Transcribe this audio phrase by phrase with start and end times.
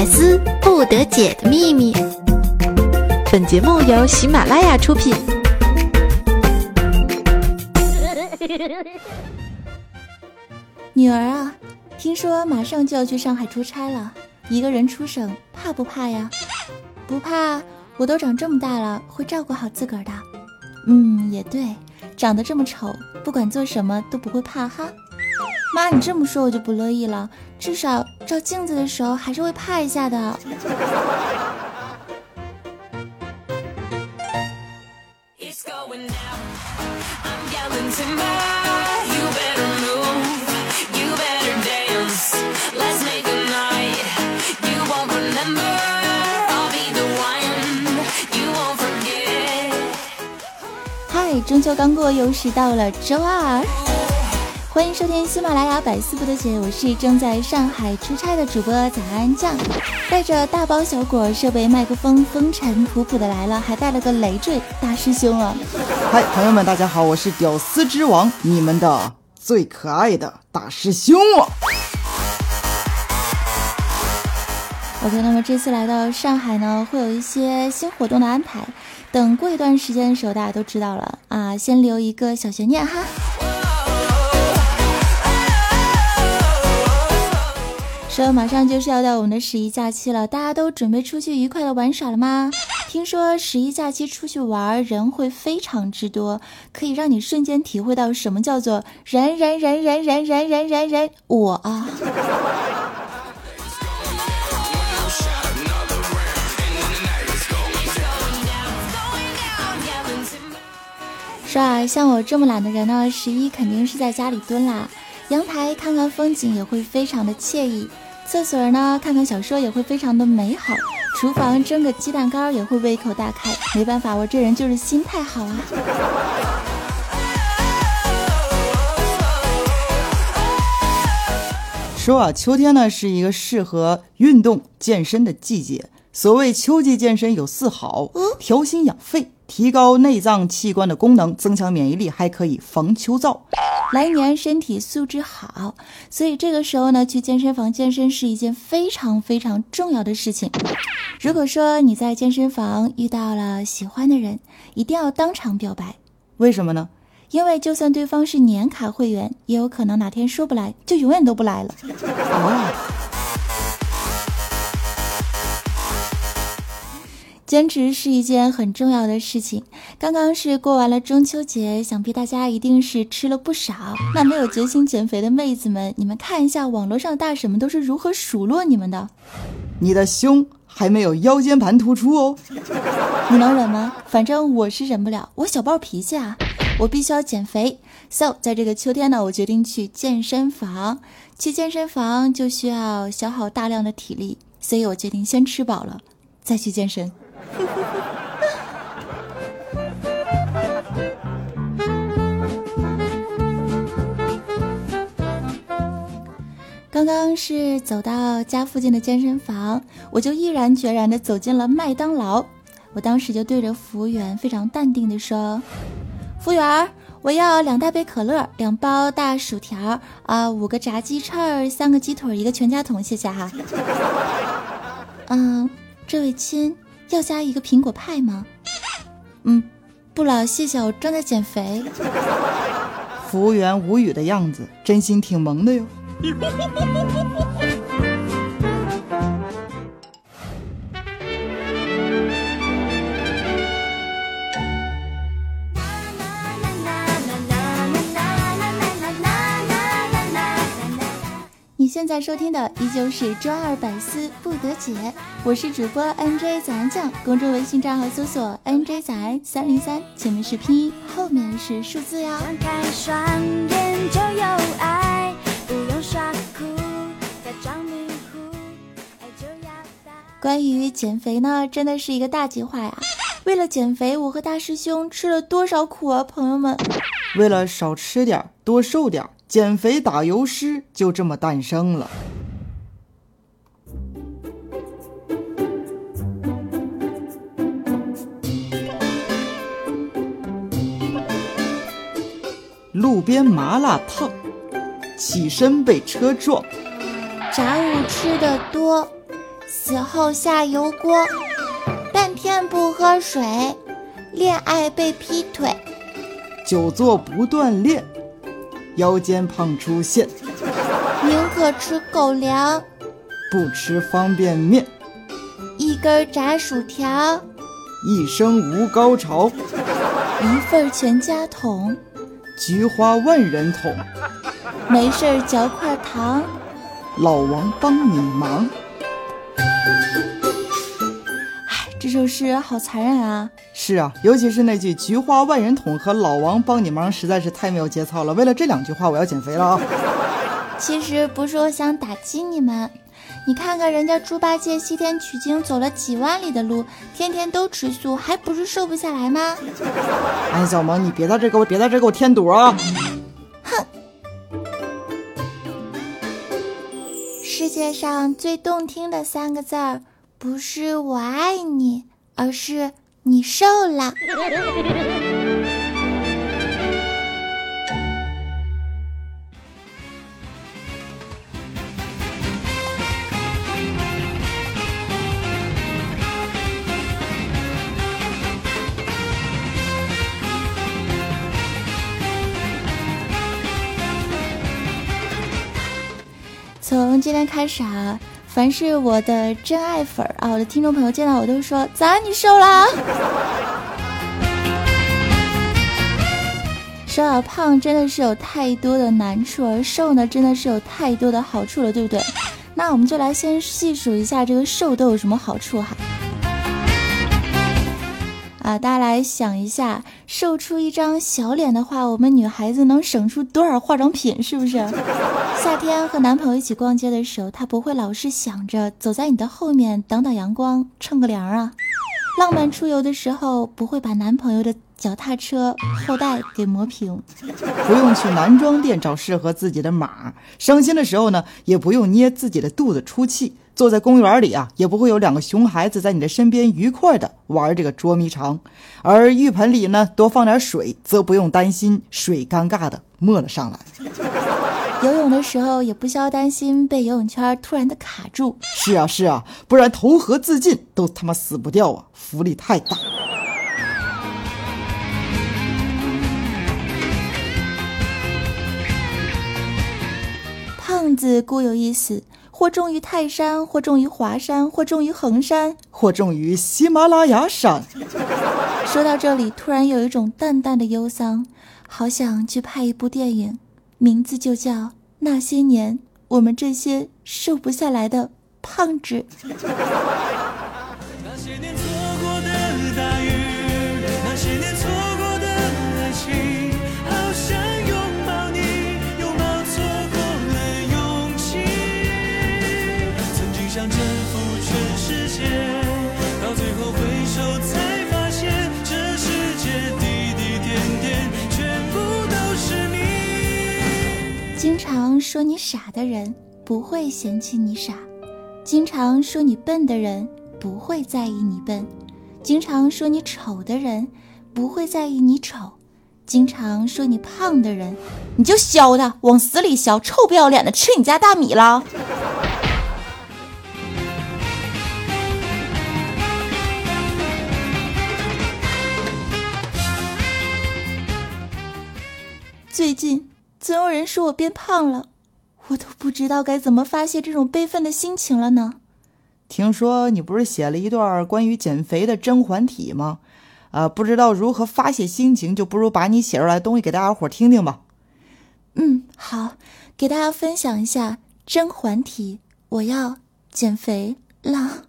[0.00, 1.92] 百思不得解的秘密。
[3.30, 5.14] 本节目由喜马拉雅出品。
[10.94, 11.54] 女儿啊，
[11.98, 14.10] 听说马上就要去上海出差了，
[14.48, 16.30] 一个人出省怕不怕呀？
[17.06, 17.60] 不怕，
[17.98, 20.10] 我都长这么大了，会照顾好自个儿的。
[20.86, 21.76] 嗯，也对，
[22.16, 22.90] 长得这么丑，
[23.22, 24.90] 不管做什么都不会怕哈。
[25.80, 30.38] 妈，你这么说我就不乐意了，至少照镜子的时候还是会怕一下的。
[51.08, 53.89] 嗨，中秋刚过，又是到了周二。
[54.72, 59.52] 欢迎收听喜马拉雅百思不得解，我是正在上海出差的主播早安酱，
[60.08, 65.52] 带着大包小裹设备、麦克风，风尘仆仆的来了，还带了个累赘大师兄啊！
[66.12, 71.50] 嗨，朋友们，大家好，我是屌丝之王，你们的最可爱的大师兄啊
[75.04, 78.60] ！OK，那么这次来到上海呢，会有一些新活动的安排，
[79.10, 83.00] 等过一段时间的时候，大家都知道了啊，先留一个小悬念哈。
[88.20, 92.50] 说马上就是要到我们的十一假期了，大家都准备出去愉快的玩耍了吗？
[92.86, 101.88] 听说十一假期出去玩人会非常之多，可以让你瞬间体会到什么叫做人人人人人人人人人我啊！
[111.46, 114.86] 说啊，像我这么懒的人呢，十一肯定是在家里蹲啦。
[115.30, 117.88] 阳台看看风景也会非常的惬意，
[118.30, 120.72] 厕所呢看看小说也会非常的美好，
[121.16, 123.50] 厨房蒸个鸡蛋糕也会胃口大开。
[123.74, 125.56] 没办法，我这人就是心态好啊。
[131.96, 135.86] 说啊，秋天呢是一个适合运动健身的季节。
[136.12, 139.32] 所谓秋季健身有四好：调心养肺。
[139.50, 143.40] 提高内脏器官的功能，增强免疫力，还可以防秋燥，
[143.92, 145.74] 来年身体素质好。
[146.08, 150.48] 所以这个时候呢，去健身房健身是一件非常非常重要的事情。
[151.20, 154.38] 如果说你在健身房遇到了喜欢的人，
[154.74, 155.96] 一定要当场表白。
[156.36, 156.88] 为什么呢？
[157.32, 161.74] 因为就算对方是年卡会员，也有可能哪天说不来，就永远都不来了。
[161.82, 162.89] 哦。
[167.50, 169.64] 坚持是一件很重要的事情。
[169.98, 173.74] 刚刚是过完了中秋节，想必大家一定是吃了不少。
[174.14, 179.08] 那没有决心减肥的妹子们，你们看一下网络上的大婶们都是如何数落你们的。
[179.80, 182.36] 你的胸还没有腰间盘突出哦。
[183.32, 183.96] 你能忍吗？
[184.06, 186.38] 反正我是忍不了，我小暴脾气啊，
[186.78, 187.80] 我必须要减肥。
[188.10, 191.00] So，在这个秋天呢，我决定去健身房。
[191.36, 195.98] 去健身房就需要消耗大量的体力，所以我决定先吃饱了
[196.44, 197.10] 再去健身。
[206.90, 209.80] 刚刚是走到家附近的健身房，
[210.10, 212.44] 我就毅然决然的走进了麦当劳。
[212.92, 215.62] 我当时就对着服务员非常淡定的说
[216.42, 216.90] ：“服务员，
[217.22, 223.50] 我要两大杯可乐，两包大薯条，啊，五个炸鸡翅，三个鸡腿，一个全家桶，谢谢哈。
[225.30, 225.70] ”嗯，
[226.06, 226.76] 这位亲。
[227.10, 228.46] 要加一个苹果派吗？
[229.44, 229.62] 嗯，
[230.14, 231.82] 不了，谢谢，我正在减肥。
[233.28, 235.86] 服务员无语的样子，真心挺萌的哟。
[252.00, 254.94] 现在收听的依旧是周二百思不得解，
[255.44, 262.38] 我是主播 NJ 早安酱，公众微信账号搜索 NJ 早安三零三，前面是拼音，后面是数字哟。
[270.40, 272.96] 关于减肥呢，真的是一个大计划呀！
[273.44, 276.74] 为了减肥，我和大师兄吃了多少苦啊，朋友们！
[277.36, 279.22] 为了少吃点，多瘦点。
[279.50, 282.08] 减肥打油诗就这么诞生了。
[292.92, 294.30] 路边麻辣烫，
[295.18, 296.64] 起身被车撞。
[297.52, 299.08] 炸物吃的多，
[299.66, 301.26] 死后下油锅，
[302.12, 303.42] 半天不喝水，
[304.32, 305.76] 恋爱被劈腿，
[306.64, 308.04] 久坐不锻炼，
[308.96, 310.28] 腰间胖出现，
[311.22, 312.82] 宁可吃狗粮，
[313.50, 314.86] 不吃方便面，
[315.78, 317.40] 一根炸薯条，
[318.06, 319.50] 一生无高潮，
[320.42, 321.96] 一份全家桶，
[322.58, 323.94] 菊花万人捅，
[324.88, 326.42] 没事儿嚼块糖，
[327.18, 328.68] 老王帮你忙。
[332.00, 333.50] 这首诗好残忍啊！
[333.74, 338.32] 是啊，尤其是那句“菊花万人捅”和“老王帮你忙”，实在是太没有节操了。
[338.32, 339.80] 为了这两句话，我要减肥了啊！
[340.78, 342.90] 其实不是我想打击你们，
[343.46, 346.82] 你看看人家猪八戒西天取经走了几万里的路，
[347.14, 349.54] 天天都吃素，还不是瘦不下来吗？
[350.54, 352.74] 哎，小萌，你别在这给我别在这给我添堵啊！
[353.62, 353.84] 哼！
[357.44, 360.00] 世界上最动听的三个字儿。
[360.42, 362.04] 不是我爱你，
[362.34, 362.92] 而是
[363.24, 364.14] 你瘦了。
[386.80, 387.99] 从今天开始啊。
[388.60, 392.84] 凡是我的真爱粉啊，我的听众朋友见到我都说：“早安你瘦啦？”
[397.08, 402.20] 说到胖真的是有太多的难处，而瘦呢真的是有太多的好处了，对不对？
[402.74, 405.96] 那我们就来先细数一下这个瘦都有什么好处哈。
[408.70, 414.40] 啊，大家来想一下，瘦出一张小脸的话，我们女孩子能省出多少化妆品？
[414.40, 414.76] 是不是？
[415.60, 421.72] 夏天和男朋友一起逛街的时候，他不会老是想着走在你的后面挡挡阳光、乘个凉啊。
[422.38, 425.74] 浪漫出游的时候，不会把男朋友的脚踏车
[426.06, 427.20] 后带给磨平。
[427.88, 430.32] 不用去男装店找适合自己的码。
[430.60, 433.56] 伤心的时候呢，也不用捏自己的肚子出气。
[433.80, 438.60] 坐在公园里啊，也不会有两个熊孩子在你的身边愉快的玩这个捉迷藏，
[439.00, 443.78] 而浴盆里呢多放点水，则不用担心水尴尬的没了上来。
[445.02, 448.54] 游泳的时候也不需要担心被游泳圈突然的卡住。
[448.60, 452.94] 是啊是啊，不然投河自尽都他妈死不掉啊，浮力太大。
[460.76, 462.22] 胖子固有一死。
[462.60, 467.82] 或重于泰山，或重于华山，或重于衡山，或重于喜马拉雅山。
[468.84, 471.46] 说到这里，突然有一种淡淡的忧伤，
[471.88, 473.58] 好想去拍一部电影，
[473.96, 474.72] 名字就叫
[475.20, 478.30] 《那些年我们这些瘦不下来的
[478.60, 479.24] 胖子》。
[505.72, 506.34] 傻的人
[506.64, 507.94] 不会嫌弃你傻，
[508.64, 510.28] 经常说你笨的人
[510.58, 511.86] 不会在意你笨，
[512.42, 514.08] 经常说你丑的人
[514.52, 515.74] 不会在意你丑，
[516.26, 517.96] 经常说你胖的人，
[518.34, 521.84] 你就削他，往死里削，臭不要脸的，吃你家大米了。
[532.68, 535.06] 最近总有人说我变胖了。
[535.70, 538.74] 我都不知道该怎么发泄这种悲愤的心情了呢。
[539.48, 543.18] 听说你不是写了一段关于减肥的甄嬛体吗？
[543.70, 547.82] 啊，不知道如何发泄心情，就不如把你写出来的东西给大家伙听听吧。
[548.74, 549.54] 嗯，好，
[549.96, 552.40] 给大家分享一下甄嬛体。
[552.68, 553.18] 我要
[553.52, 554.86] 减肥了。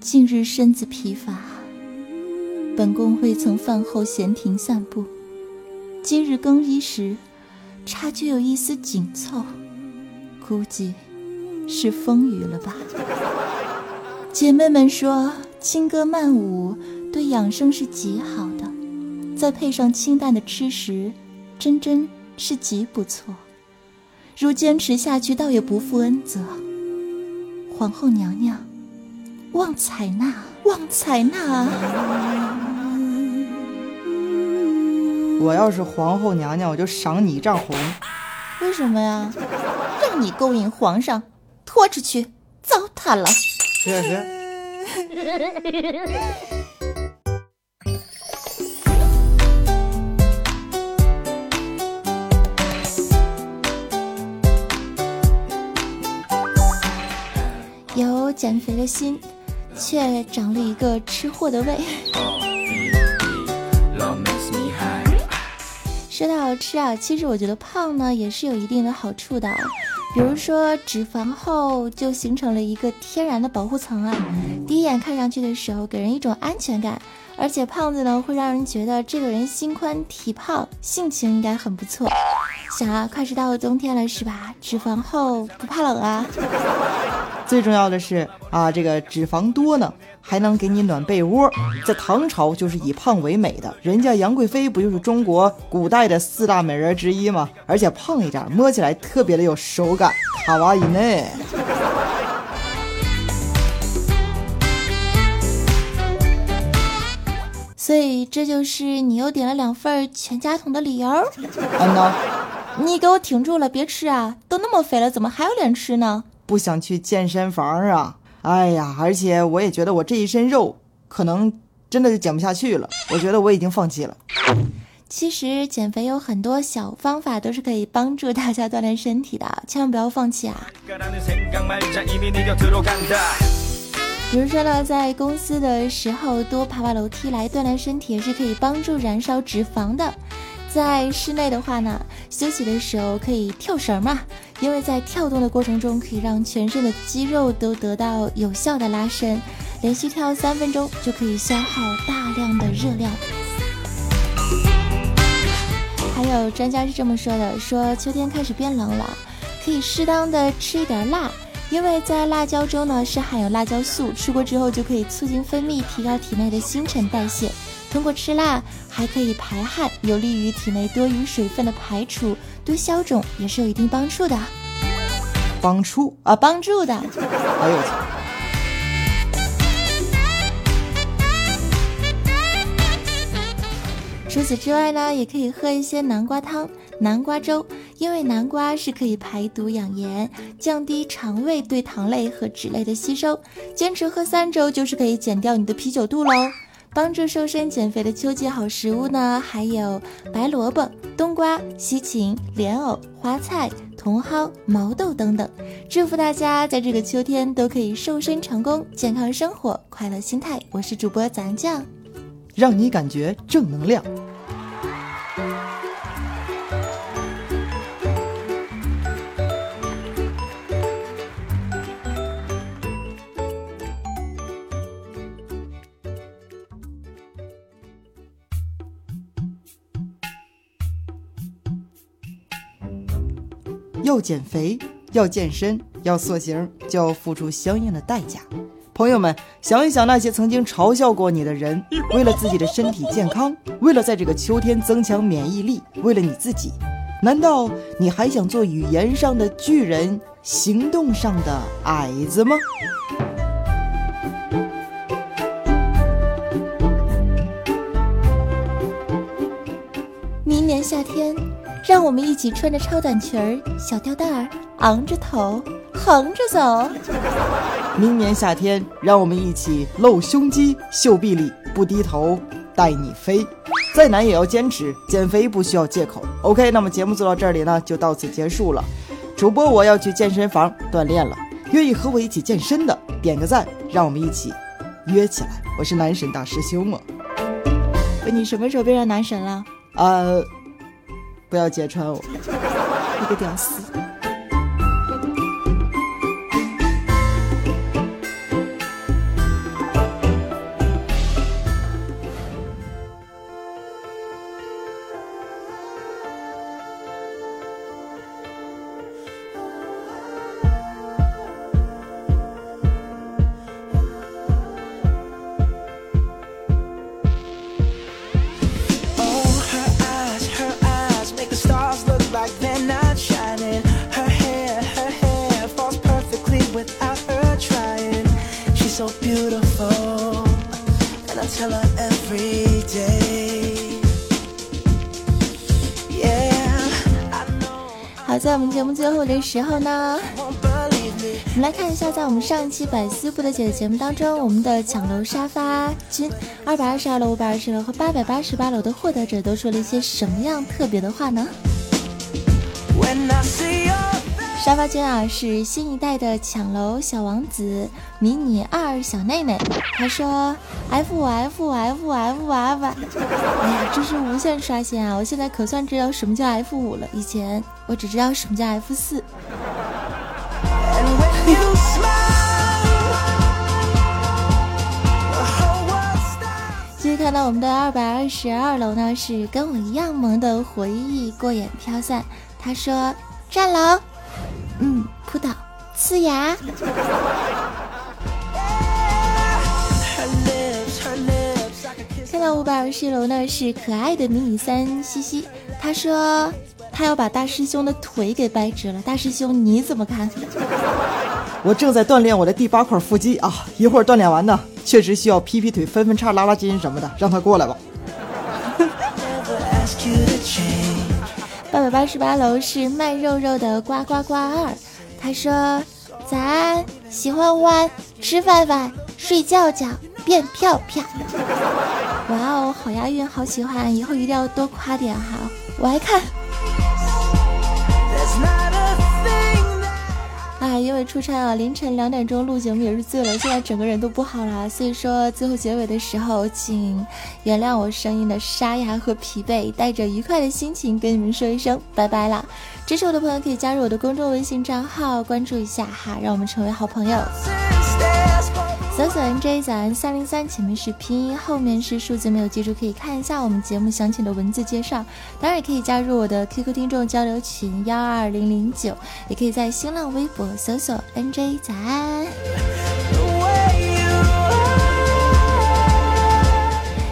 [0.00, 1.51] 近日身子疲乏。
[2.74, 5.04] 本宫未曾饭后闲庭散步，
[6.02, 7.16] 今日更衣时，
[7.84, 9.44] 察觉有一丝紧凑，
[10.48, 10.94] 估计
[11.68, 12.74] 是风雨了吧。
[14.32, 16.74] 姐妹们说，轻歌曼舞
[17.12, 18.66] 对养生是极好的，
[19.36, 21.12] 再配上清淡的吃食，
[21.58, 23.34] 真真是极不错。
[24.38, 26.40] 如坚持下去，倒也不负恩泽。
[27.76, 28.64] 皇后娘娘，
[29.52, 31.66] 望采纳，望采纳。
[35.40, 37.76] 我要是皇后娘娘，我就赏你一丈红。
[38.60, 39.32] 为什么呀？
[40.00, 41.22] 让你勾引皇上，
[41.64, 42.28] 拖出去
[42.62, 43.26] 糟蹋了。
[43.26, 44.24] 是是。
[57.94, 59.20] 有减肥的心，
[59.82, 61.76] 却长了一个吃货的胃。
[66.08, 69.52] 说到吃啊，其实我觉得胖呢也是有一定的好处的，
[70.14, 74.14] 比如说脂肪厚就形成了一个天然的保护层啊，
[74.68, 77.02] 第一眼看上去的时候给人一种安全感，
[77.36, 82.08] 而且胖子呢会让人觉得这个人心宽体胖，性情应该很不错。
[82.78, 84.54] 想啊，快是到了冬天了是吧？
[84.60, 86.24] 脂肪厚不怕冷啊。
[87.46, 91.50] 最重要的是啊，这个脂肪多呢，还能给你暖被窝。
[91.84, 97.48] 在唐朝就是以胖为美的，人家杨贵妃不就是中国古代的四大美人之一吗？
[97.66, 100.10] 而且胖一点，摸起来特别的有手感，
[100.46, 100.98] 卡哇伊呢。
[107.76, 111.08] 所以这就是你又点了两份全家桶的理由。
[111.78, 112.14] 安娜，
[112.78, 114.36] 你给我挺住了，别吃啊！
[114.48, 116.24] 都那么肥了，怎么还有脸吃呢？
[116.46, 118.16] 不想去健身房啊！
[118.42, 120.76] 哎呀，而且我也觉得我这一身肉
[121.06, 121.52] 可能
[121.90, 122.88] 真的就减不下去了。
[123.10, 124.16] 我觉得我已经放弃了。
[125.08, 130.66] 其实减肥有很多小方法都是可以帮助大家锻炼身体的，千万不要放弃啊！
[134.30, 140.14] 比如说呢，在公司的时候多爬爬楼梯来锻炼身体，也是可以帮助燃烧脂肪的。
[140.74, 142.00] 在室内的话呢，
[142.30, 144.20] 休息的时候可以跳绳嘛，
[144.60, 149.38] 因为在跳动的过程中可以让全身的肌肉都得到有效的拉伸，
[149.82, 153.12] 连续跳三分钟就可以消耗大量的热量。
[156.16, 159.10] 还有专家是这么说的，说秋天开始变冷了，
[159.62, 161.30] 可以适当的吃一点辣。
[161.70, 167.50] 因为在辣椒中呢是含有辣椒素，吃过之后就可以促进分泌，提高体内的新陈代谢。
[167.92, 172.34] 通过吃辣还可以排汗，有利于体内多余水分的排除，
[172.64, 174.38] 对消肿也是有一定帮助的。
[175.60, 176.94] 帮助啊，帮助的。
[176.94, 177.94] 哎呦我操！
[184.30, 186.66] 除此之外呢，也可以喝一些南瓜汤、
[186.98, 187.66] 南瓜粥。
[187.98, 193.38] 因为南瓜是可以排毒养颜，降低肠胃对糖类和脂类的吸收。
[193.76, 196.32] 坚持喝三周，就是可以减掉你的啤酒肚喽。
[196.94, 200.00] 帮助瘦身减肥的秋季好食物呢，还有
[200.32, 205.48] 白萝卜、冬瓜、西芹、莲藕、花菜、茼蒿、毛豆等等。
[205.88, 210.60] 祝福大家在这个秋天都可以瘦身成功，健康生活，快乐心态。
[210.70, 211.82] 我是主播杂酱，
[212.54, 214.04] 让你感觉正能量。
[234.12, 234.78] 要减肥，
[235.12, 238.40] 要健身，要塑形，就要付出相应的代价。
[238.92, 246.72] 朋友们，想一想那些曾经嘲笑过你的人，为了自己的身体健康，为了在这个秋天增强免疫力，为了你自己，
[247.22, 252.54] 难道你还想做语言上的巨人，行动上的矮子吗？
[260.44, 261.34] 明年夏天。
[261.84, 264.48] 让我们一起穿着超短裙儿、小吊带儿，
[264.78, 265.60] 昂着头，
[265.92, 266.88] 横着走。
[267.96, 272.38] 明年夏天，让我们一起露胸肌、秀臂力，不低头
[272.76, 273.44] 带你飞。
[273.96, 276.22] 再难也要坚持，减肥不需要借口。
[276.42, 278.82] OK，那么节目做到这里呢，就到此结束了。
[279.36, 281.36] 主播我要去健身房锻炼了，
[281.72, 284.52] 愿意和我一起健身的点个赞，让我们一起
[285.06, 285.60] 约起来。
[285.80, 287.00] 我是男神大师兄啊。
[288.24, 289.64] 问你什么时候变成男神了？
[289.96, 290.44] 呃。
[291.52, 292.18] 不要揭穿我，
[293.20, 293.82] 你个屌丝！
[331.70, 333.52] everyday
[338.26, 340.50] 好在我们节目最后的时候呢我
[341.54, 346.28] 们来看一下在我们上一期百思不得解的节目当中我们的抢楼沙发君
[346.64, 351.46] 二百二十二楼五百二十楼和八百八十八楼的获得者都说了一些什么样特别的话呢
[352.98, 354.11] ？When i see you
[354.64, 357.90] 沙发君啊，是新一代的抢楼小王子，
[358.20, 359.58] 迷你二小内内。
[359.98, 360.54] 他说
[360.88, 365.16] ：“F 五 F 五 F 五 F 五 F。”哎呀，这是无限刷新啊！
[365.16, 369.24] 我现在可算知道什么叫 F 五了，以前我只知道什么叫 F 四。
[376.98, 382.24] 继续看到我们的二百二十二楼呢，是跟我一样萌的回忆过眼飘散。
[382.60, 383.12] 他说
[383.50, 384.00] ：“战狼。”
[384.84, 385.48] 嗯，扑倒，
[385.96, 386.56] 呲牙。
[392.32, 395.46] 看到五百二十楼呢，是可爱的迷你三西西。
[395.80, 396.52] 他说
[396.90, 399.00] 他要把大师兄的腿给掰直了。
[399.02, 400.28] 大师兄你怎么看？
[401.62, 407.76] 我正在锻炼我的第八块腹肌啊，一会儿锻炼完呢，确实需要劈劈腿、分分叉、拉拉筋什么的，让他过来吧。
[411.72, 414.68] 八百八十八楼是卖肉肉的呱呱呱二，
[415.18, 415.82] 他说
[416.30, 419.88] ：“早安，喜欢玩，吃饭饭，睡觉觉，
[420.22, 421.02] 变漂漂。”
[422.28, 425.22] 哇哦，好押韵，好喜欢，以后一定要多夸点哈，
[425.78, 426.20] 我爱看。
[430.62, 437.04] 啊，因为出差啊，凌晨两点钟录节目也是醉了，现在整个人都不好了，所以说最后结尾的时候，请
[437.42, 442.44] 原谅我声音的沙哑和疲惫，带着愉快的心情跟你们说一声拜拜啦！
[442.86, 447.71] 支持我的朋友可以加入我的公众微信账号，关注一下哈，让我们成为好朋友。
[448.94, 455.02] 搜索 NJ 早安三零三，前面是拼音，后面是数字，没有记住可以看一下我们节目详情的文字介绍。
[455.40, 458.94] 当然也可以加入我的 QQ 听众交流群幺二零零九，
[459.28, 462.26] 也可以在新浪微博搜索 NJ 早安。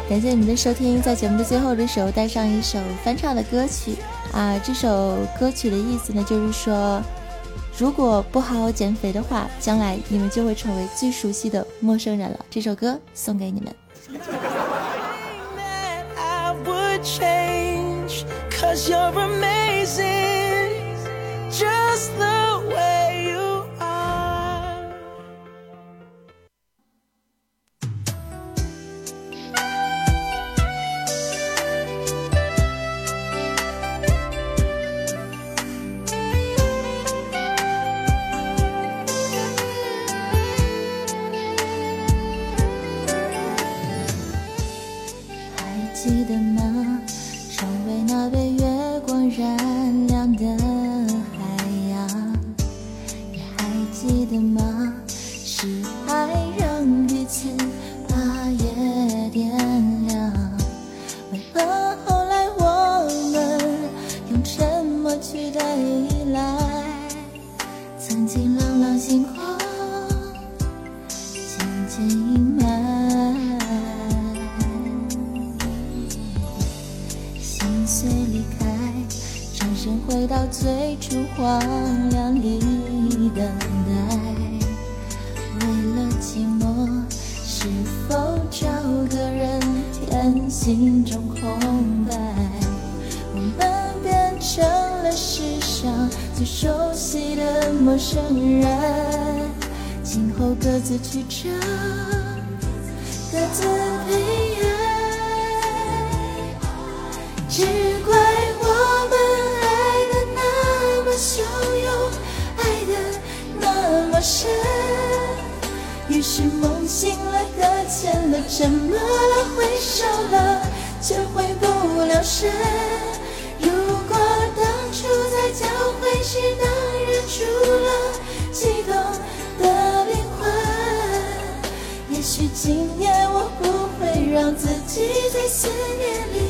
[0.07, 3.97] 感谢你们的收听，在节目的最后的时候带上一首翻唱的歌曲
[4.33, 7.03] 啊，这首歌曲的意思呢，就是说。
[7.77, 12.45] 如果不好好减肥的话，将来你们就会成为最熟悉的陌生人了。
[12.51, 13.75] 这首歌送给你们。
[46.03, 46.60] 记得吗？
[80.07, 81.61] 回到最初荒
[82.11, 82.59] 凉里
[83.35, 83.45] 等
[83.87, 83.93] 待
[85.61, 85.61] 为
[85.95, 86.63] 了寂寞
[87.11, 87.67] 是
[88.09, 88.09] 否
[88.51, 88.67] 找
[89.09, 89.61] 个人
[89.93, 91.41] 填心中空
[92.09, 92.15] 白？
[93.33, 93.49] 我们
[94.03, 94.65] 变成
[95.03, 98.21] 了世上最熟悉的陌生
[98.61, 98.67] 人
[100.03, 101.49] 今后各自曲折
[103.31, 103.63] 各自
[104.09, 104.13] 悲
[104.63, 104.67] 哀
[107.49, 107.65] 只
[108.05, 108.20] 怪
[114.42, 114.57] 那么
[116.09, 119.00] 深，于是梦醒了，搁浅了，沉默了，
[119.57, 120.62] 挥手了。
[121.03, 121.66] 却回不
[122.03, 122.53] 了神。
[123.59, 123.70] 如
[124.07, 124.18] 果
[124.55, 125.66] 当初在交
[125.98, 126.64] 会时，能
[127.07, 127.88] 忍住了
[128.53, 128.92] 激动
[129.59, 130.40] 的灵魂，
[132.11, 133.62] 也许今夜我不
[133.98, 136.50] 会让自己在思念里